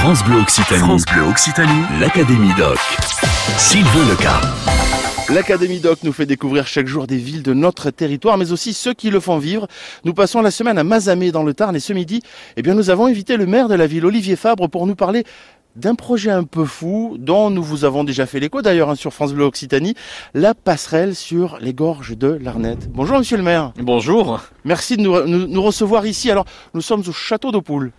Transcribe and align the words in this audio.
France 0.00 0.24
Bleu 0.24 0.38
Occitanie. 0.38 0.80
France 0.80 1.04
Bleu 1.04 1.22
Occitanie. 1.24 1.82
L'Académie 2.00 2.54
Doc. 2.56 2.78
Sylvain 3.58 4.08
Leca. 4.08 4.40
L'Académie 5.28 5.78
Doc 5.78 5.98
nous 6.04 6.12
fait 6.14 6.24
découvrir 6.24 6.66
chaque 6.66 6.86
jour 6.86 7.06
des 7.06 7.18
villes 7.18 7.42
de 7.42 7.52
notre 7.52 7.90
territoire, 7.90 8.38
mais 8.38 8.50
aussi 8.50 8.72
ceux 8.72 8.94
qui 8.94 9.10
le 9.10 9.20
font 9.20 9.36
vivre. 9.36 9.68
Nous 10.04 10.14
passons 10.14 10.40
la 10.40 10.50
semaine 10.50 10.78
à 10.78 10.84
Mazamet 10.84 11.32
dans 11.32 11.42
le 11.42 11.52
Tarn 11.52 11.76
et 11.76 11.80
ce 11.80 11.92
midi, 11.92 12.22
eh 12.56 12.62
bien, 12.62 12.72
nous 12.72 12.88
avons 12.88 13.06
invité 13.06 13.36
le 13.36 13.44
maire 13.44 13.68
de 13.68 13.74
la 13.74 13.86
ville, 13.86 14.06
Olivier 14.06 14.36
Fabre, 14.36 14.70
pour 14.70 14.86
nous 14.86 14.94
parler 14.96 15.24
d'un 15.76 15.94
projet 15.94 16.30
un 16.30 16.44
peu 16.44 16.64
fou 16.64 17.16
dont 17.18 17.48
nous 17.50 17.62
vous 17.62 17.84
avons 17.84 18.04
déjà 18.04 18.26
fait 18.26 18.40
l'écho 18.40 18.60
d'ailleurs 18.60 18.90
hein, 18.90 18.94
sur 18.96 19.12
France 19.12 19.32
Bleu 19.32 19.44
Occitanie, 19.44 19.94
la 20.34 20.54
passerelle 20.54 21.14
sur 21.14 21.58
les 21.60 21.72
gorges 21.72 22.16
de 22.16 22.38
l'Arnette. 22.42 22.90
Bonjour 22.90 23.18
monsieur 23.18 23.36
le 23.36 23.42
maire. 23.42 23.72
Bonjour. 23.78 24.40
Merci 24.64 24.96
de 24.96 25.02
nous, 25.02 25.24
nous- 25.26 25.46
nous 25.46 25.62
recevoir 25.62 26.06
ici. 26.06 26.30
Alors 26.30 26.44
nous 26.74 26.80
sommes 26.80 27.02
au 27.06 27.12
château 27.12 27.52
d'Opoul. 27.52 27.92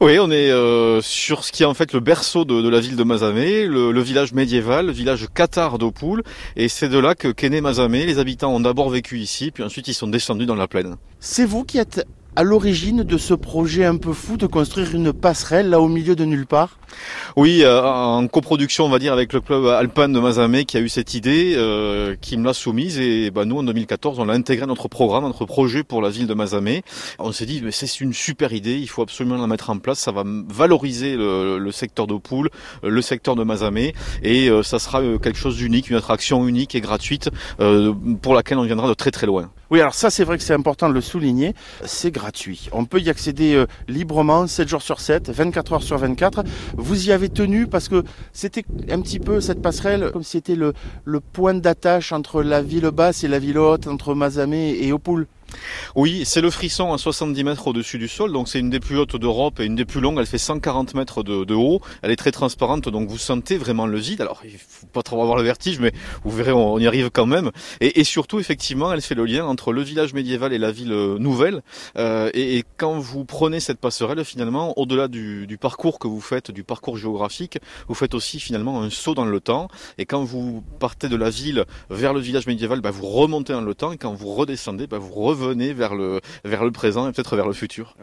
Oui, 0.00 0.18
on 0.18 0.30
est 0.30 0.50
euh, 0.50 1.00
sur 1.00 1.44
ce 1.44 1.52
qui 1.52 1.62
est 1.62 1.66
en 1.66 1.74
fait 1.74 1.92
le 1.92 2.00
berceau 2.00 2.44
de, 2.44 2.62
de 2.62 2.68
la 2.68 2.80
ville 2.80 2.96
de 2.96 3.04
Mazamet, 3.04 3.66
le, 3.66 3.90
le 3.92 4.00
village 4.00 4.32
médiéval, 4.32 4.86
le 4.86 4.92
village 4.92 5.26
cathare 5.34 5.78
d'Opoul, 5.78 6.22
et 6.56 6.68
c'est 6.68 6.88
de 6.88 6.98
là 6.98 7.14
que 7.14 7.28
qu'est 7.28 7.50
né 7.50 7.60
Mazamet. 7.60 8.06
Les 8.06 8.18
habitants 8.18 8.54
ont 8.54 8.60
d'abord 8.60 8.88
vécu 8.90 9.18
ici, 9.18 9.50
puis 9.50 9.62
ensuite 9.64 9.88
ils 9.88 9.94
sont 9.94 10.06
descendus 10.06 10.46
dans 10.46 10.54
la 10.54 10.68
plaine. 10.68 10.96
C'est 11.20 11.44
vous 11.44 11.64
qui 11.64 11.78
êtes 11.78 12.06
à 12.36 12.42
l'origine 12.42 13.02
de 13.02 13.16
ce 13.16 13.32
projet 13.32 13.86
un 13.86 13.96
peu 13.96 14.12
fou 14.12 14.36
de 14.36 14.46
construire 14.46 14.94
une 14.94 15.14
passerelle 15.14 15.70
là 15.70 15.80
au 15.80 15.88
milieu 15.88 16.14
de 16.14 16.26
nulle 16.26 16.46
part 16.46 16.78
Oui, 17.34 17.62
euh, 17.62 17.82
en 17.82 18.26
coproduction, 18.28 18.84
on 18.84 18.90
va 18.90 18.98
dire, 18.98 19.14
avec 19.14 19.32
le 19.32 19.40
club 19.40 19.64
alpin 19.66 20.10
de 20.10 20.20
Mazamet 20.20 20.66
qui 20.66 20.76
a 20.76 20.80
eu 20.80 20.90
cette 20.90 21.14
idée, 21.14 21.54
euh, 21.56 22.14
qui 22.20 22.36
me 22.36 22.44
l'a 22.44 22.52
soumise, 22.52 23.00
et 23.00 23.30
bah, 23.30 23.46
nous 23.46 23.56
en 23.56 23.62
2014, 23.62 24.18
on 24.18 24.26
l'a 24.26 24.34
intégré 24.34 24.64
à 24.64 24.66
notre 24.66 24.88
programme, 24.88 25.24
notre 25.24 25.46
projet 25.46 25.82
pour 25.82 26.02
la 26.02 26.10
ville 26.10 26.26
de 26.26 26.34
Mazamet. 26.34 26.82
On 27.18 27.32
s'est 27.32 27.46
dit, 27.46 27.62
mais 27.64 27.70
c'est 27.70 28.00
une 28.00 28.12
super 28.12 28.52
idée, 28.52 28.76
il 28.76 28.88
faut 28.88 29.00
absolument 29.00 29.38
la 29.38 29.46
mettre 29.46 29.70
en 29.70 29.78
place, 29.78 29.98
ça 29.98 30.12
va 30.12 30.22
valoriser 30.26 31.16
le, 31.16 31.70
secteur 31.72 32.06
d'Opoul, 32.06 32.50
euh, 32.84 32.90
le 32.90 33.00
secteur 33.00 33.34
de 33.34 33.44
Mazamet, 33.44 33.94
et 34.22 34.50
euh, 34.50 34.62
ça 34.62 34.78
sera 34.78 35.00
quelque 35.22 35.38
chose 35.38 35.56
d'unique, 35.56 35.88
une 35.88 35.96
attraction 35.96 36.46
unique 36.46 36.74
et 36.74 36.82
gratuite 36.82 37.30
pour 38.20 38.34
laquelle 38.34 38.58
on 38.58 38.64
viendra 38.64 38.88
de 38.88 38.94
très 38.94 39.10
très 39.10 39.26
loin. 39.26 39.50
Oui, 39.70 39.80
alors 39.80 39.94
ça 39.94 40.10
c'est 40.10 40.22
vrai 40.22 40.38
que 40.38 40.44
c'est 40.44 40.54
important 40.54 40.88
de 40.88 40.94
le 40.94 41.00
souligner, 41.00 41.54
c'est 41.84 42.12
gratuit. 42.12 42.68
On 42.70 42.84
peut 42.84 43.00
y 43.00 43.10
accéder 43.10 43.54
euh, 43.54 43.66
librement 43.88 44.46
7 44.46 44.68
jours 44.68 44.82
sur 44.82 45.00
7, 45.00 45.30
24 45.30 45.72
heures 45.72 45.82
sur 45.82 45.98
24. 45.98 46.44
Vous 46.76 47.08
y 47.08 47.12
avez 47.12 47.28
tenu 47.28 47.66
parce 47.66 47.88
que 47.88 48.04
c'était 48.32 48.64
un 48.88 49.00
petit 49.00 49.18
peu 49.18 49.40
cette 49.40 49.60
passerelle 49.60 50.10
comme 50.12 50.22
si 50.22 50.32
c'était 50.32 50.54
le, 50.54 50.72
le 51.04 51.18
point 51.18 51.54
d'attache 51.54 52.12
entre 52.12 52.42
la 52.42 52.62
ville 52.62 52.90
basse 52.92 53.24
et 53.24 53.28
la 53.28 53.40
ville 53.40 53.58
haute, 53.58 53.88
entre 53.88 54.14
Mazamet 54.14 54.78
et 54.78 54.92
Opoul. 54.92 55.26
Oui, 55.94 56.24
c'est 56.24 56.40
le 56.40 56.50
frisson 56.50 56.92
à 56.92 56.98
70 56.98 57.44
mètres 57.44 57.66
au-dessus 57.68 57.98
du 57.98 58.08
sol, 58.08 58.32
donc 58.32 58.48
c'est 58.48 58.58
une 58.58 58.70
des 58.70 58.80
plus 58.80 58.98
hautes 58.98 59.16
d'Europe 59.16 59.60
et 59.60 59.64
une 59.64 59.76
des 59.76 59.84
plus 59.84 60.00
longues. 60.00 60.18
Elle 60.18 60.26
fait 60.26 60.38
140 60.38 60.94
mètres 60.94 61.22
de, 61.22 61.54
haut. 61.54 61.80
Elle 62.02 62.10
est 62.10 62.16
très 62.16 62.32
transparente, 62.32 62.88
donc 62.88 63.08
vous 63.08 63.18
sentez 63.18 63.56
vraiment 63.56 63.86
le 63.86 63.98
vide. 63.98 64.20
Alors, 64.20 64.42
il 64.44 64.58
faut 64.58 64.86
pas 64.86 65.02
trop 65.02 65.22
avoir 65.22 65.36
le 65.36 65.42
vertige, 65.42 65.80
mais 65.80 65.92
vous 66.24 66.30
verrez, 66.30 66.52
on, 66.52 66.78
y 66.78 66.86
arrive 66.86 67.10
quand 67.10 67.26
même. 67.26 67.50
Et, 67.80 68.04
surtout, 68.04 68.38
effectivement, 68.38 68.92
elle 68.92 69.00
fait 69.00 69.14
le 69.14 69.24
lien 69.24 69.46
entre 69.46 69.72
le 69.72 69.82
village 69.82 70.12
médiéval 70.12 70.52
et 70.52 70.58
la 70.58 70.70
ville 70.70 70.92
nouvelle. 71.18 71.62
Euh, 71.96 72.30
et, 72.34 72.64
quand 72.76 72.98
vous 72.98 73.24
prenez 73.24 73.60
cette 73.60 73.78
passerelle, 73.78 74.22
finalement, 74.24 74.78
au-delà 74.78 75.08
du, 75.08 75.46
du 75.46 75.56
parcours 75.56 75.98
que 75.98 76.08
vous 76.08 76.20
faites, 76.20 76.50
du 76.50 76.64
parcours 76.64 76.98
géographique, 76.98 77.58
vous 77.88 77.94
faites 77.94 78.14
aussi 78.14 78.40
finalement 78.40 78.82
un 78.82 78.90
saut 78.90 79.14
dans 79.14 79.24
le 79.24 79.40
temps. 79.40 79.68
Et 79.98 80.04
quand 80.04 80.24
vous 80.24 80.62
partez 80.78 81.08
de 81.08 81.16
la 81.16 81.30
ville 81.30 81.64
vers 81.88 82.12
le 82.12 82.20
village 82.20 82.46
médiéval, 82.46 82.80
bah, 82.80 82.90
vous 82.90 83.06
remontez 83.06 83.52
dans 83.52 83.62
le 83.62 83.74
temps. 83.74 83.92
Et 83.92 83.96
quand 83.96 84.12
vous 84.12 84.34
redescendez, 84.34 84.86
bah, 84.86 84.98
vous 84.98 85.12
revenez 85.12 85.45
vers 85.72 85.94
le, 85.94 86.20
vers 86.44 86.64
le 86.64 86.70
présent 86.70 87.08
et 87.08 87.12
peut-être 87.12 87.36
vers 87.36 87.46
le 87.46 87.52
futur. 87.52 87.94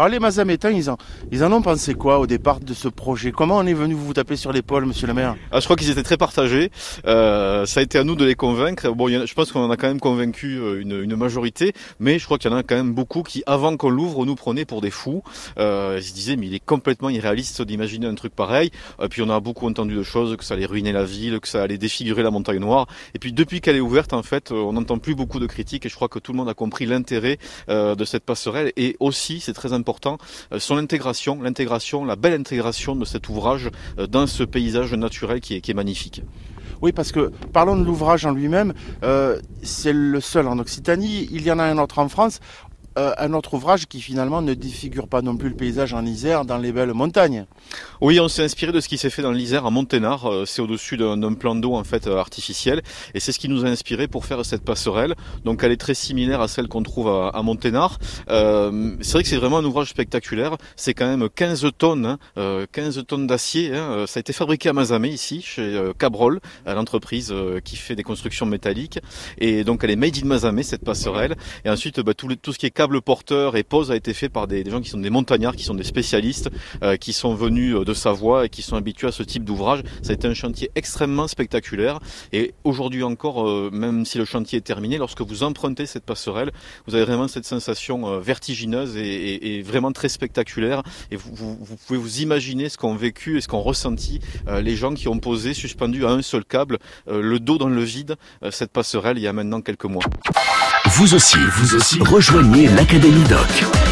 Alors 0.00 0.10
les 0.10 0.20
Mazamétains, 0.20 0.70
ils 0.70 0.90
en, 0.90 0.96
ils 1.32 1.42
en 1.42 1.50
ont 1.50 1.60
pensé 1.60 1.94
quoi 1.94 2.20
au 2.20 2.28
départ 2.28 2.60
de 2.60 2.72
ce 2.72 2.86
projet? 2.86 3.32
Comment 3.32 3.56
on 3.56 3.66
est 3.66 3.74
venu 3.74 3.94
vous 3.94 4.12
taper 4.12 4.36
sur 4.36 4.52
l'épaule, 4.52 4.86
monsieur 4.86 5.08
le 5.08 5.12
maire? 5.12 5.34
Ah, 5.50 5.58
je 5.58 5.64
crois 5.64 5.74
qu'ils 5.74 5.90
étaient 5.90 6.04
très 6.04 6.16
partagés. 6.16 6.70
Euh, 7.04 7.66
ça 7.66 7.80
a 7.80 7.82
été 7.82 7.98
à 7.98 8.04
nous 8.04 8.14
de 8.14 8.24
les 8.24 8.36
convaincre. 8.36 8.92
Bon, 8.92 9.08
a- 9.12 9.26
je 9.26 9.34
pense 9.34 9.50
qu'on 9.50 9.58
en 9.58 9.72
a 9.72 9.76
quand 9.76 9.88
même 9.88 9.98
convaincu 9.98 10.60
euh, 10.60 10.80
une, 10.80 11.02
une 11.02 11.16
majorité, 11.16 11.72
mais 11.98 12.20
je 12.20 12.26
crois 12.26 12.38
qu'il 12.38 12.48
y 12.48 12.54
en 12.54 12.56
a 12.56 12.62
quand 12.62 12.76
même 12.76 12.94
beaucoup 12.94 13.24
qui, 13.24 13.42
avant 13.46 13.76
qu'on 13.76 13.88
l'ouvre, 13.88 14.24
nous 14.24 14.36
prenaient 14.36 14.64
pour 14.64 14.82
des 14.82 14.92
fous. 14.92 15.24
Euh, 15.58 15.96
ils 15.98 16.04
se 16.04 16.14
disaient, 16.14 16.36
mais 16.36 16.46
il 16.46 16.54
est 16.54 16.64
complètement 16.64 17.08
irréaliste 17.08 17.62
d'imaginer 17.62 18.06
un 18.06 18.14
truc 18.14 18.36
pareil. 18.36 18.70
Et 19.02 19.08
puis 19.08 19.22
on 19.22 19.30
a 19.30 19.40
beaucoup 19.40 19.66
entendu 19.66 19.96
de 19.96 20.04
choses, 20.04 20.36
que 20.36 20.44
ça 20.44 20.54
allait 20.54 20.66
ruiner 20.66 20.92
la 20.92 21.02
ville, 21.02 21.40
que 21.40 21.48
ça 21.48 21.60
allait 21.64 21.76
défigurer 21.76 22.22
la 22.22 22.30
montagne 22.30 22.60
noire. 22.60 22.86
Et 23.14 23.18
puis 23.18 23.32
depuis 23.32 23.60
qu'elle 23.60 23.74
est 23.74 23.80
ouverte, 23.80 24.12
en 24.12 24.22
fait, 24.22 24.52
euh, 24.52 24.62
on 24.62 24.74
n'entend 24.74 24.98
plus 24.98 25.16
beaucoup 25.16 25.40
de 25.40 25.46
critiques. 25.46 25.86
Et 25.86 25.88
je 25.88 25.96
crois 25.96 26.06
que 26.08 26.20
tout 26.20 26.30
le 26.30 26.38
monde 26.38 26.48
a 26.48 26.54
compris 26.54 26.86
l'intérêt 26.86 27.38
euh, 27.68 27.96
de 27.96 28.04
cette 28.04 28.22
passerelle. 28.24 28.72
Et 28.76 28.96
aussi, 29.00 29.40
c'est 29.40 29.54
très 29.54 29.72
important, 29.72 29.87
euh, 30.52 30.58
son 30.58 30.76
intégration, 30.76 31.40
l'intégration, 31.42 32.04
la 32.04 32.16
belle 32.16 32.34
intégration 32.34 32.96
de 32.96 33.04
cet 33.04 33.28
ouvrage 33.28 33.70
euh, 33.98 34.06
dans 34.06 34.26
ce 34.26 34.42
paysage 34.44 34.92
naturel 34.94 35.40
qui 35.40 35.56
est, 35.56 35.60
qui 35.60 35.70
est 35.70 35.74
magnifique. 35.74 36.22
Oui, 36.80 36.92
parce 36.92 37.10
que 37.10 37.32
parlons 37.52 37.76
de 37.76 37.84
l'ouvrage 37.84 38.24
en 38.24 38.32
lui-même. 38.32 38.72
euh, 39.02 39.40
c'est 39.62 39.92
le 39.92 40.20
seul 40.20 40.46
en 40.46 40.58
Occitanie. 40.58 41.28
Il 41.32 41.42
y 41.42 41.50
en 41.50 41.58
a 41.58 41.64
un 41.64 41.78
autre 41.78 41.98
en 41.98 42.08
France. 42.08 42.40
Euh, 42.98 43.12
un 43.18 43.32
autre 43.32 43.54
ouvrage 43.54 43.86
qui 43.86 44.00
finalement 44.00 44.40
ne 44.42 44.54
défigure 44.54 45.08
pas 45.08 45.22
non 45.22 45.36
plus 45.36 45.48
le 45.50 45.54
paysage 45.56 45.94
en 45.94 46.04
Isère 46.06 46.44
dans 46.44 46.56
les 46.58 46.72
belles 46.72 46.94
montagnes. 46.94 47.46
Oui, 48.00 48.18
on 48.20 48.28
s'est 48.28 48.42
inspiré 48.44 48.72
de 48.72 48.80
ce 48.80 48.88
qui 48.88 48.98
s'est 48.98 49.10
fait 49.10 49.22
dans 49.22 49.32
l'Isère 49.32 49.66
à 49.66 49.70
Monténard. 49.70 50.26
Euh, 50.26 50.44
C'est 50.46 50.62
au-dessus 50.62 50.96
d'un 50.96 51.34
plan 51.34 51.54
d'eau 51.54 51.74
en 51.74 51.84
fait 51.84 52.06
euh, 52.06 52.16
artificiel, 52.18 52.82
et 53.14 53.20
c'est 53.20 53.32
ce 53.32 53.38
qui 53.38 53.48
nous 53.48 53.64
a 53.64 53.68
inspiré 53.68 54.08
pour 54.08 54.24
faire 54.24 54.44
cette 54.44 54.62
passerelle. 54.64 55.14
Donc, 55.44 55.62
elle 55.62 55.72
est 55.72 55.76
très 55.76 55.94
similaire 55.94 56.40
à 56.40 56.48
celle 56.48 56.68
qu'on 56.68 56.82
trouve 56.82 57.08
à, 57.08 57.28
à 57.28 57.42
Monténard. 57.42 57.98
Euh, 58.30 58.94
c'est 59.00 59.12
vrai 59.12 59.22
que 59.22 59.28
c'est 59.28 59.36
vraiment 59.36 59.58
un 59.58 59.64
ouvrage 59.64 59.88
spectaculaire. 59.90 60.56
C'est 60.76 60.94
quand 60.94 61.06
même 61.06 61.28
15 61.28 61.66
tonnes, 61.76 62.06
hein, 62.06 62.18
euh, 62.38 62.66
15 62.72 63.04
tonnes 63.06 63.26
d'acier. 63.26 63.74
hein. 63.74 64.04
Ça 64.06 64.18
a 64.18 64.20
été 64.20 64.32
fabriqué 64.32 64.68
à 64.68 64.72
Mazamet 64.72 65.10
ici, 65.10 65.42
chez 65.42 65.80
Cabrol, 65.98 66.40
à 66.66 66.74
l'entreprise 66.74 67.34
qui 67.64 67.76
fait 67.76 67.96
des 67.96 68.02
constructions 68.02 68.46
métalliques. 68.46 68.98
Et 69.38 69.64
donc, 69.64 69.84
elle 69.84 69.90
est 69.90 69.96
made 69.96 70.16
in 70.22 70.26
Mazamet 70.26 70.62
cette 70.62 70.84
passerelle. 70.84 71.36
Et 71.64 71.70
ensuite, 71.70 72.00
bah, 72.00 72.14
tout, 72.14 72.28
le- 72.28 72.36
tout 72.36 72.52
ce 72.52 72.58
qui 72.58 72.66
est 72.66 72.70
câble 72.88 73.02
porteur 73.02 73.56
et 73.56 73.64
pose 73.64 73.90
a 73.90 73.96
été 73.96 74.14
fait 74.14 74.30
par 74.30 74.46
des, 74.46 74.64
gens 74.68 74.80
qui 74.80 74.88
sont 74.88 74.98
des 74.98 75.10
montagnards, 75.10 75.56
qui 75.56 75.64
sont 75.64 75.74
des 75.74 75.84
spécialistes 75.84 76.48
euh, 76.82 76.96
qui 76.96 77.12
sont 77.12 77.34
venus 77.34 77.74
euh, 77.74 77.84
de 77.84 77.92
Savoie 77.92 78.46
et 78.46 78.48
qui 78.48 78.62
sont 78.62 78.76
habitués 78.76 79.08
à 79.08 79.12
ce 79.12 79.22
type 79.22 79.44
d'ouvrage. 79.44 79.80
Ça 80.02 80.12
a 80.12 80.14
été 80.14 80.26
un 80.26 80.32
chantier 80.32 80.70
extrêmement 80.74 81.28
spectaculaire 81.28 81.98
et 82.32 82.54
aujourd'hui 82.64 83.02
encore, 83.02 83.46
euh, 83.46 83.68
même 83.70 84.06
si 84.06 84.16
le 84.16 84.24
chantier 84.24 84.56
est 84.58 84.62
terminé, 84.62 84.96
lorsque 84.96 85.20
vous 85.20 85.42
empruntez 85.42 85.84
cette 85.84 86.04
passerelle, 86.04 86.50
vous 86.86 86.94
avez 86.94 87.04
vraiment 87.04 87.28
cette 87.28 87.44
sensation 87.44 88.08
euh, 88.08 88.20
vertigineuse 88.20 88.96
et, 88.96 89.58
et- 89.58 89.62
vraiment 89.62 89.92
très 89.92 90.08
spectaculaire 90.08 90.82
et 91.10 91.16
vous, 91.16 91.34
vous- 91.34 91.58
vous 91.60 91.76
pouvez 91.76 91.98
vous 91.98 92.20
imaginer 92.22 92.70
ce 92.70 92.78
qu'ont 92.78 92.94
vécu 92.94 93.36
et 93.36 93.42
ce 93.42 93.48
qu'ont 93.48 93.60
ressenti 93.60 94.20
euh, 94.46 94.62
les 94.62 94.76
gens 94.76 94.94
qui 94.94 95.08
ont 95.08 95.18
posé 95.18 95.52
suspendus 95.52 96.06
à 96.06 96.10
un 96.10 96.22
seul 96.22 96.44
câble, 96.46 96.78
le 97.06 97.38
dos 97.38 97.58
dans 97.58 97.68
le 97.68 97.82
vide, 97.82 98.16
cette 98.50 98.70
passerelle 98.72 99.18
il 99.18 99.22
y 99.24 99.26
a 99.26 99.32
maintenant 99.34 99.60
quelques 99.60 99.84
mois. 99.84 100.04
Vous 100.98 101.14
aussi, 101.14 101.38
vous 101.52 101.76
aussi, 101.76 102.00
rejoignez 102.00 102.66
l'Académie 102.66 103.22
Doc. 103.28 103.87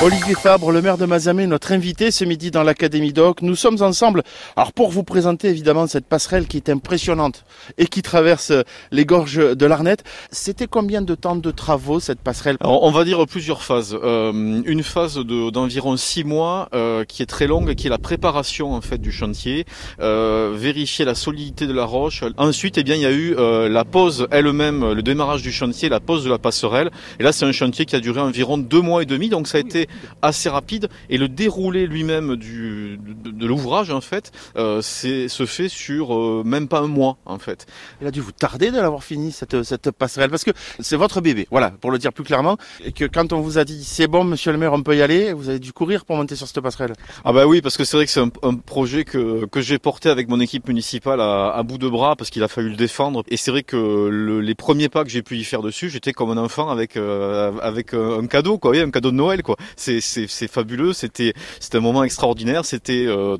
Olivier 0.00 0.34
Fabre, 0.34 0.70
le 0.70 0.80
maire 0.80 0.96
de 0.96 1.06
Mazamet, 1.06 1.48
notre 1.48 1.72
invité 1.72 2.12
ce 2.12 2.24
midi 2.24 2.52
dans 2.52 2.62
l'Académie 2.62 3.12
Doc. 3.12 3.42
Nous 3.42 3.56
sommes 3.56 3.82
ensemble 3.82 4.22
alors 4.54 4.72
pour 4.72 4.92
vous 4.92 5.02
présenter 5.02 5.48
évidemment 5.48 5.88
cette 5.88 6.06
passerelle 6.06 6.46
qui 6.46 6.56
est 6.56 6.68
impressionnante 6.68 7.44
et 7.78 7.86
qui 7.86 8.00
traverse 8.02 8.52
les 8.92 9.04
gorges 9.04 9.56
de 9.56 9.66
l'Arnette. 9.66 10.04
C'était 10.30 10.68
combien 10.68 11.02
de 11.02 11.16
temps 11.16 11.34
de 11.34 11.50
travaux 11.50 11.98
cette 11.98 12.20
passerelle? 12.20 12.58
Alors, 12.60 12.84
on 12.84 12.92
va 12.92 13.02
dire 13.02 13.26
plusieurs 13.26 13.64
phases. 13.64 13.98
Euh, 14.00 14.62
une 14.64 14.84
phase 14.84 15.16
de- 15.16 15.50
d'environ 15.50 15.96
six 15.96 16.22
mois 16.22 16.68
euh, 16.74 17.04
qui 17.04 17.24
est 17.24 17.26
très 17.26 17.48
longue, 17.48 17.74
qui 17.74 17.88
est 17.88 17.90
la 17.90 17.98
préparation 17.98 18.74
en 18.74 18.80
fait 18.80 18.98
du 18.98 19.10
chantier, 19.10 19.64
euh, 19.98 20.54
vérifier 20.54 21.06
la 21.06 21.16
solidité 21.16 21.66
de 21.66 21.72
la 21.72 21.84
roche. 21.84 22.22
Ensuite, 22.36 22.78
eh 22.78 22.84
bien, 22.84 22.94
il 22.94 23.02
y 23.02 23.06
a 23.06 23.10
eu 23.10 23.34
euh, 23.36 23.68
la 23.68 23.84
pose 23.84 24.28
elle-même, 24.30 24.92
le 24.92 25.02
démarrage 25.02 25.42
du 25.42 25.50
chantier, 25.50 25.88
la 25.88 25.98
pose 25.98 26.22
de 26.22 26.30
la 26.30 26.38
passerelle. 26.38 26.92
Et 27.18 27.24
là, 27.24 27.32
c'est 27.32 27.46
un 27.46 27.52
chantier 27.52 27.84
qui 27.84 27.96
a 27.96 28.00
duré 28.00 28.20
environ 28.20 28.58
deux 28.58 28.80
mois 28.80 29.02
et 29.02 29.06
demi, 29.06 29.28
donc 29.28 29.48
ça 29.48 29.58
a 29.58 29.60
été 29.60 29.87
assez 30.22 30.48
rapide. 30.48 30.88
Et 31.10 31.18
le 31.18 31.28
déroulé 31.28 31.86
lui-même 31.86 32.36
du 32.36 32.98
de, 32.98 33.30
de 33.30 33.46
l'ouvrage, 33.46 33.90
en 33.90 34.00
fait, 34.00 34.32
euh, 34.56 34.80
c'est 34.82 35.28
se 35.28 35.46
fait 35.46 35.68
sur 35.68 36.14
euh, 36.14 36.42
même 36.44 36.68
pas 36.68 36.80
un 36.80 36.86
mois, 36.86 37.18
en 37.26 37.38
fait. 37.38 37.66
Il 38.00 38.06
a 38.06 38.10
dû 38.10 38.20
vous 38.20 38.32
tarder 38.32 38.70
de 38.70 38.76
l'avoir 38.78 39.04
fini 39.04 39.32
cette, 39.32 39.62
cette 39.62 39.90
passerelle 39.90 40.30
parce 40.30 40.44
que 40.44 40.50
c'est 40.80 40.96
votre 40.96 41.20
bébé, 41.20 41.46
voilà, 41.50 41.70
pour 41.70 41.90
le 41.90 41.98
dire 41.98 42.12
plus 42.12 42.24
clairement. 42.24 42.56
Et 42.84 42.92
que 42.92 43.04
quand 43.04 43.32
on 43.32 43.40
vous 43.40 43.58
a 43.58 43.64
dit 43.64 43.84
c'est 43.84 44.06
bon, 44.06 44.24
monsieur 44.24 44.52
le 44.52 44.58
maire, 44.58 44.72
on 44.72 44.82
peut 44.82 44.96
y 44.96 45.02
aller, 45.02 45.32
vous 45.32 45.48
avez 45.48 45.58
dû 45.58 45.72
courir 45.72 46.04
pour 46.04 46.16
monter 46.16 46.36
sur 46.36 46.46
cette 46.46 46.60
passerelle. 46.60 46.92
Ah 47.24 47.32
bah 47.32 47.46
oui, 47.46 47.60
parce 47.60 47.76
que 47.76 47.84
c'est 47.84 47.96
vrai 47.96 48.06
que 48.06 48.12
c'est 48.12 48.20
un, 48.20 48.30
un 48.42 48.54
projet 48.54 49.04
que, 49.04 49.46
que 49.46 49.60
j'ai 49.60 49.78
porté 49.78 50.08
avec 50.08 50.28
mon 50.28 50.40
équipe 50.40 50.68
municipale 50.68 51.20
à, 51.20 51.50
à 51.50 51.62
bout 51.62 51.78
de 51.78 51.88
bras, 51.88 52.16
parce 52.16 52.30
qu'il 52.30 52.42
a 52.42 52.48
fallu 52.48 52.70
le 52.70 52.76
défendre. 52.76 53.22
Et 53.28 53.36
c'est 53.36 53.50
vrai 53.50 53.62
que 53.62 54.08
le- 54.10 54.40
les 54.40 54.54
premiers 54.54 54.88
pas 54.88 55.04
que 55.04 55.10
j'ai 55.10 55.22
pu 55.22 55.36
y 55.36 55.44
faire 55.44 55.62
dessus, 55.62 55.88
j'étais 55.90 56.12
comme 56.12 56.30
un 56.30 56.36
enfant 56.36 56.68
avec 56.68 56.96
euh, 56.96 57.52
avec 57.62 57.94
un 57.94 58.26
cadeau, 58.26 58.58
quoi, 58.58 58.70
oui, 58.72 58.80
un 58.80 58.90
cadeau 58.90 59.10
de 59.10 59.16
Noël, 59.16 59.42
quoi. 59.42 59.56
C'est 59.78 60.48
fabuleux. 60.48 60.92
C'était 60.92 61.32
c'était 61.60 61.78
un 61.78 61.82
moment 61.82 62.04
extraordinaire. 62.04 62.64
C'était 62.64 63.06
euh, 63.06 63.36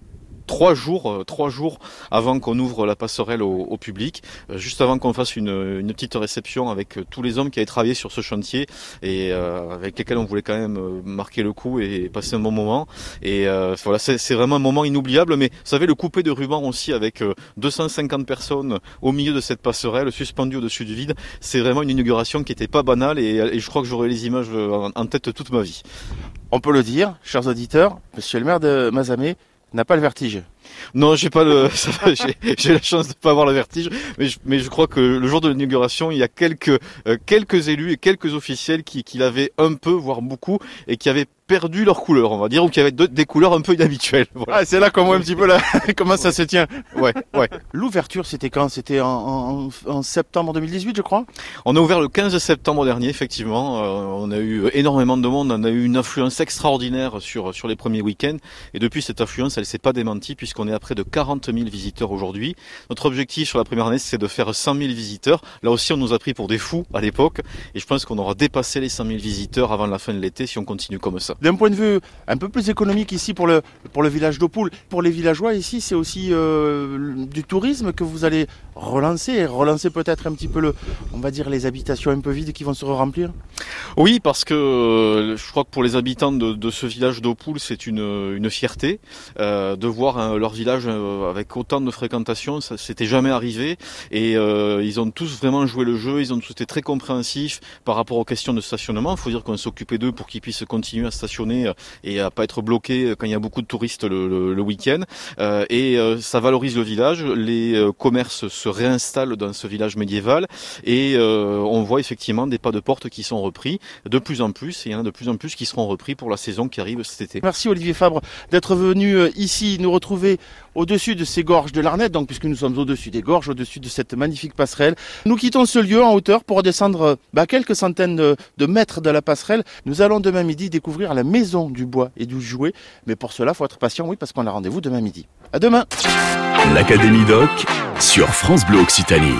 trois 0.48 0.74
jours, 0.74 1.22
trois 1.26 1.50
jours 1.50 1.78
avant 2.10 2.40
qu'on 2.40 2.58
ouvre 2.58 2.86
la 2.86 2.96
passerelle 2.96 3.42
au, 3.42 3.76
public, 3.76 4.22
juste 4.56 4.80
avant 4.80 4.98
qu'on 4.98 5.12
fasse 5.12 5.36
une, 5.36 5.78
une, 5.80 5.92
petite 5.92 6.14
réception 6.14 6.70
avec 6.70 6.98
tous 7.10 7.22
les 7.22 7.38
hommes 7.38 7.50
qui 7.50 7.60
avaient 7.60 7.66
travaillé 7.66 7.94
sur 7.94 8.10
ce 8.10 8.20
chantier 8.20 8.66
et 9.02 9.30
avec 9.30 9.96
lesquels 9.96 10.18
on 10.18 10.24
voulait 10.24 10.42
quand 10.42 10.58
même 10.58 11.02
marquer 11.04 11.44
le 11.44 11.52
coup 11.52 11.78
et 11.78 12.08
passer 12.08 12.34
un 12.34 12.40
bon 12.40 12.50
moment. 12.50 12.88
Et 13.22 13.46
voilà, 13.84 13.98
c'est 13.98 14.34
vraiment 14.34 14.56
un 14.56 14.60
moment 14.60 14.84
inoubliable. 14.84 15.36
Mais 15.36 15.50
vous 15.50 15.60
savez, 15.64 15.86
le 15.86 15.94
coupé 15.94 16.24
de 16.24 16.32
ruban 16.32 16.62
aussi 16.62 16.92
avec 16.92 17.22
250 17.58 18.26
personnes 18.26 18.78
au 19.02 19.12
milieu 19.12 19.32
de 19.32 19.40
cette 19.40 19.60
passerelle, 19.60 20.10
suspendues 20.10 20.56
au-dessus 20.56 20.84
du 20.84 20.94
vide, 20.94 21.14
c'est 21.40 21.60
vraiment 21.60 21.82
une 21.82 21.90
inauguration 21.90 22.42
qui 22.42 22.52
n'était 22.52 22.68
pas 22.68 22.82
banale 22.82 23.18
et, 23.18 23.36
et 23.36 23.60
je 23.60 23.68
crois 23.68 23.82
que 23.82 23.88
j'aurai 23.88 24.08
les 24.08 24.26
images 24.26 24.48
en 24.50 25.06
tête 25.06 25.32
toute 25.32 25.50
ma 25.50 25.62
vie. 25.62 25.82
On 26.50 26.60
peut 26.60 26.72
le 26.72 26.82
dire, 26.82 27.14
chers 27.22 27.46
auditeurs, 27.46 27.98
monsieur 28.16 28.38
le 28.38 28.46
maire 28.46 28.58
de 28.58 28.90
Mazamé 28.90 29.36
n'a 29.74 29.84
pas 29.84 29.96
le 29.96 30.02
vertige. 30.02 30.42
Non, 30.94 31.16
j'ai 31.16 31.30
pas 31.30 31.44
le, 31.44 31.68
j'ai 32.58 32.72
la 32.72 32.82
chance 32.82 33.08
de 33.08 33.14
pas 33.14 33.30
avoir 33.30 33.46
le 33.46 33.52
vertige, 33.52 33.90
mais 34.18 34.26
je, 34.26 34.38
mais 34.44 34.58
je 34.58 34.68
crois 34.68 34.86
que 34.86 35.00
le 35.00 35.26
jour 35.28 35.40
de 35.40 35.48
l'inauguration, 35.48 36.10
il 36.10 36.18
y 36.18 36.22
a 36.22 36.28
quelques 36.28 36.78
euh, 37.06 37.16
quelques 37.26 37.68
élus 37.68 37.92
et 37.92 37.96
quelques 37.96 38.34
officiels 38.34 38.84
qui, 38.84 39.04
qui 39.04 39.18
l'avaient 39.18 39.52
un 39.58 39.74
peu, 39.74 39.90
voire 39.90 40.22
beaucoup, 40.22 40.58
et 40.86 40.96
qui 40.96 41.08
avaient 41.08 41.26
perdu 41.48 41.84
leur 41.84 42.00
couleur, 42.00 42.30
on 42.30 42.38
va 42.38 42.48
dire, 42.48 42.62
ou 42.62 42.68
qui 42.68 42.78
avaient 42.78 42.92
des 42.92 43.24
couleurs 43.24 43.54
un 43.54 43.62
peu 43.62 43.72
inhabituelles. 43.72 44.26
Ah, 44.48 44.64
c'est 44.64 44.78
là 44.78 44.90
qu'on 44.90 45.04
voit 45.04 45.16
un 45.16 45.20
petit 45.20 45.34
peu 45.34 45.46
là, 45.46 45.58
comment 45.96 46.16
ça 46.16 46.30
se 46.30 46.42
tient. 46.42 46.66
Ouais, 46.94 47.14
ouais. 47.34 47.48
L'ouverture, 47.72 48.26
c'était 48.26 48.50
quand? 48.50 48.68
C'était 48.68 49.00
en, 49.00 49.70
en, 49.86 50.02
septembre 50.02 50.52
2018, 50.52 50.94
je 50.96 51.02
crois? 51.02 51.24
On 51.64 51.74
a 51.74 51.80
ouvert 51.80 52.00
le 52.00 52.08
15 52.08 52.36
septembre 52.38 52.84
dernier, 52.84 53.08
effectivement. 53.08 53.82
Euh, 53.82 54.24
on 54.24 54.30
a 54.30 54.38
eu 54.38 54.68
énormément 54.74 55.16
de 55.16 55.26
monde, 55.26 55.50
on 55.50 55.64
a 55.64 55.70
eu 55.70 55.84
une 55.84 55.96
influence 55.96 56.38
extraordinaire 56.40 57.20
sur, 57.20 57.54
sur 57.54 57.66
les 57.66 57.76
premiers 57.76 58.02
week-ends. 58.02 58.36
Et 58.74 58.78
depuis, 58.78 59.00
cette 59.00 59.22
influence, 59.22 59.56
elle 59.56 59.66
s'est 59.66 59.78
pas 59.78 59.94
démentie, 59.94 60.34
puisqu'on 60.58 60.72
est 60.72 60.74
à 60.74 60.80
près 60.80 60.94
de 60.94 61.02
40 61.02 61.46
000 61.46 61.68
visiteurs 61.68 62.10
aujourd'hui. 62.10 62.56
Notre 62.90 63.06
objectif 63.06 63.48
sur 63.48 63.58
la 63.58 63.64
première 63.64 63.86
année, 63.86 63.98
c'est 63.98 64.18
de 64.18 64.26
faire 64.26 64.52
100 64.52 64.74
000 64.74 64.88
visiteurs. 64.88 65.40
Là 65.62 65.70
aussi, 65.70 65.92
on 65.92 65.96
nous 65.96 66.12
a 66.12 66.18
pris 66.18 66.34
pour 66.34 66.48
des 66.48 66.58
fous 66.58 66.84
à 66.92 67.00
l'époque. 67.00 67.40
Et 67.74 67.78
je 67.78 67.86
pense 67.86 68.04
qu'on 68.04 68.18
aura 68.18 68.34
dépassé 68.34 68.80
les 68.80 68.88
100 68.88 69.06
000 69.06 69.18
visiteurs 69.18 69.72
avant 69.72 69.86
la 69.86 69.98
fin 69.98 70.12
de 70.12 70.18
l'été 70.18 70.46
si 70.46 70.58
on 70.58 70.64
continue 70.64 70.98
comme 70.98 71.20
ça. 71.20 71.34
D'un 71.40 71.54
point 71.54 71.70
de 71.70 71.76
vue 71.76 72.00
un 72.26 72.36
peu 72.36 72.48
plus 72.48 72.70
économique 72.70 73.12
ici 73.12 73.34
pour 73.34 73.46
le, 73.46 73.62
pour 73.92 74.02
le 74.02 74.08
village 74.08 74.38
d'Opoul, 74.38 74.70
pour 74.88 75.02
les 75.02 75.10
villageois 75.10 75.54
ici, 75.54 75.80
c'est 75.80 75.94
aussi 75.94 76.28
euh, 76.32 77.26
du 77.26 77.44
tourisme 77.44 77.92
que 77.92 78.02
vous 78.02 78.24
allez 78.24 78.46
relancer 78.74 79.32
et 79.32 79.46
relancer 79.46 79.90
peut-être 79.90 80.26
un 80.26 80.32
petit 80.32 80.48
peu 80.48 80.60
le, 80.60 80.74
on 81.12 81.18
va 81.18 81.30
dire 81.30 81.50
les 81.50 81.66
habitations 81.66 82.10
un 82.10 82.20
peu 82.20 82.30
vides 82.30 82.52
qui 82.52 82.64
vont 82.64 82.74
se 82.74 82.84
remplir? 82.84 83.30
Oui, 83.96 84.20
parce 84.20 84.44
que 84.44 84.54
euh, 84.54 85.36
je 85.36 85.50
crois 85.50 85.64
que 85.64 85.70
pour 85.70 85.82
les 85.82 85.96
habitants 85.96 86.32
de, 86.32 86.70
ce 86.70 86.86
village 86.86 87.22
d'Opoul, 87.22 87.58
c'est 87.58 87.86
une, 87.86 88.34
une 88.36 88.50
fierté 88.50 89.00
euh, 89.40 89.76
de 89.76 89.86
voir 89.86 90.18
hein, 90.18 90.36
leur 90.36 90.47
village 90.52 90.88
avec 90.88 91.56
autant 91.56 91.80
de 91.80 91.90
fréquentation. 91.90 92.60
Ça 92.60 92.76
s'était 92.76 93.06
jamais 93.06 93.30
arrivé 93.30 93.76
et 94.10 94.32
ils 94.32 95.00
ont 95.00 95.10
tous 95.10 95.38
vraiment 95.38 95.66
joué 95.66 95.84
le 95.84 95.96
jeu. 95.96 96.20
Ils 96.20 96.32
ont 96.32 96.38
tous 96.38 96.52
été 96.52 96.66
très 96.66 96.82
compréhensifs 96.82 97.60
par 97.84 97.96
rapport 97.96 98.16
aux 98.16 98.24
questions 98.24 98.54
de 98.54 98.60
stationnement. 98.60 99.14
Il 99.14 99.18
faut 99.18 99.30
dire 99.30 99.42
qu'on 99.42 99.56
s'occupait 99.56 99.98
d'eux 99.98 100.12
pour 100.12 100.26
qu'ils 100.26 100.40
puissent 100.40 100.64
continuer 100.66 101.06
à 101.06 101.10
stationner 101.10 101.66
euh, 101.66 101.72
et 102.04 102.20
à 102.20 102.30
pas 102.30 102.44
être 102.44 102.62
bloqué 102.62 103.04
euh, 103.04 103.14
quand 103.16 103.26
il 103.26 103.32
y 103.32 103.34
a 103.34 103.38
beaucoup 103.38 103.62
de 103.62 103.66
touristes 103.66 104.04
le, 104.04 104.60
week-end. 104.60 105.00
Euh, 105.38 105.64
et 105.70 105.98
ça 106.20 106.40
valorise 106.40 106.76
le 106.76 106.82
village. 106.82 107.24
Les 107.24 107.88
commerces 107.96 108.48
se 108.48 108.68
réinstallent 108.68 109.36
dans 109.36 109.52
ce 109.52 109.66
village 109.66 109.96
médiéval 109.96 110.46
et 110.84 111.16
on 111.18 111.82
voit 111.82 112.00
effectivement 112.00 112.46
des 112.46 112.58
pas 112.58 112.72
de 112.72 112.80
porte 112.80 113.08
qui 113.08 113.22
sont 113.22 113.40
repris 113.40 113.80
de 114.04 114.18
plus 114.18 114.42
en 114.42 114.50
plus 114.50 114.86
et 114.86 114.90
il 114.90 114.92
y 114.92 114.94
en 114.94 115.00
a 115.00 115.02
de 115.04 115.10
plus 115.10 115.28
en 115.28 115.36
plus 115.36 115.54
qui 115.54 115.64
seront 115.64 115.86
repris 115.86 116.14
pour 116.14 116.28
la 116.28 116.36
saison 116.36 116.68
qui 116.68 116.80
arrive 116.80 117.02
cet 117.04 117.20
été. 117.22 117.40
Merci 117.42 117.68
Olivier 117.68 117.94
Fabre 117.94 118.20
d'être 118.50 118.74
venu 118.74 119.28
ici 119.36 119.78
nous 119.80 119.92
retrouver 119.92 120.37
au-dessus 120.74 121.14
de 121.14 121.24
ces 121.24 121.44
gorges 121.44 121.72
de 121.72 121.80
l'Arnette, 121.80 122.12
donc 122.12 122.26
puisque 122.26 122.44
nous 122.44 122.56
sommes 122.56 122.78
au-dessus 122.78 123.10
des 123.10 123.22
gorges, 123.22 123.48
au-dessus 123.48 123.80
de 123.80 123.88
cette 123.88 124.14
magnifique 124.14 124.54
passerelle. 124.54 124.94
Nous 125.26 125.36
quittons 125.36 125.66
ce 125.66 125.78
lieu 125.78 126.02
en 126.02 126.12
hauteur 126.12 126.44
pour 126.44 126.62
descendre 126.62 127.18
bah, 127.32 127.46
quelques 127.46 127.76
centaines 127.76 128.16
de, 128.16 128.66
mètres 128.66 129.00
de 129.00 129.10
la 129.10 129.22
passerelle. 129.22 129.64
Nous 129.86 130.02
allons 130.02 130.20
demain 130.20 130.42
midi 130.42 130.70
découvrir 130.70 131.14
la 131.14 131.24
maison 131.24 131.70
du 131.70 131.86
bois 131.86 132.10
et 132.16 132.26
du 132.26 132.40
jouet, 132.40 132.72
mais 133.06 133.16
pour 133.16 133.32
cela, 133.32 133.54
faut 133.54 133.64
être 133.64 133.78
patient, 133.78 134.06
oui, 134.06 134.16
parce 134.16 134.32
qu'on 134.32 134.46
a 134.46 134.50
rendez-vous 134.50 134.80
demain 134.80 135.00
midi. 135.00 135.26
À 135.52 135.58
demain. 135.58 135.84
L'Académie 136.74 137.24
Doc 137.24 137.50
sur 138.00 138.28
France 138.28 138.66
Bleu 138.66 138.80
Occitanie. 138.80 139.38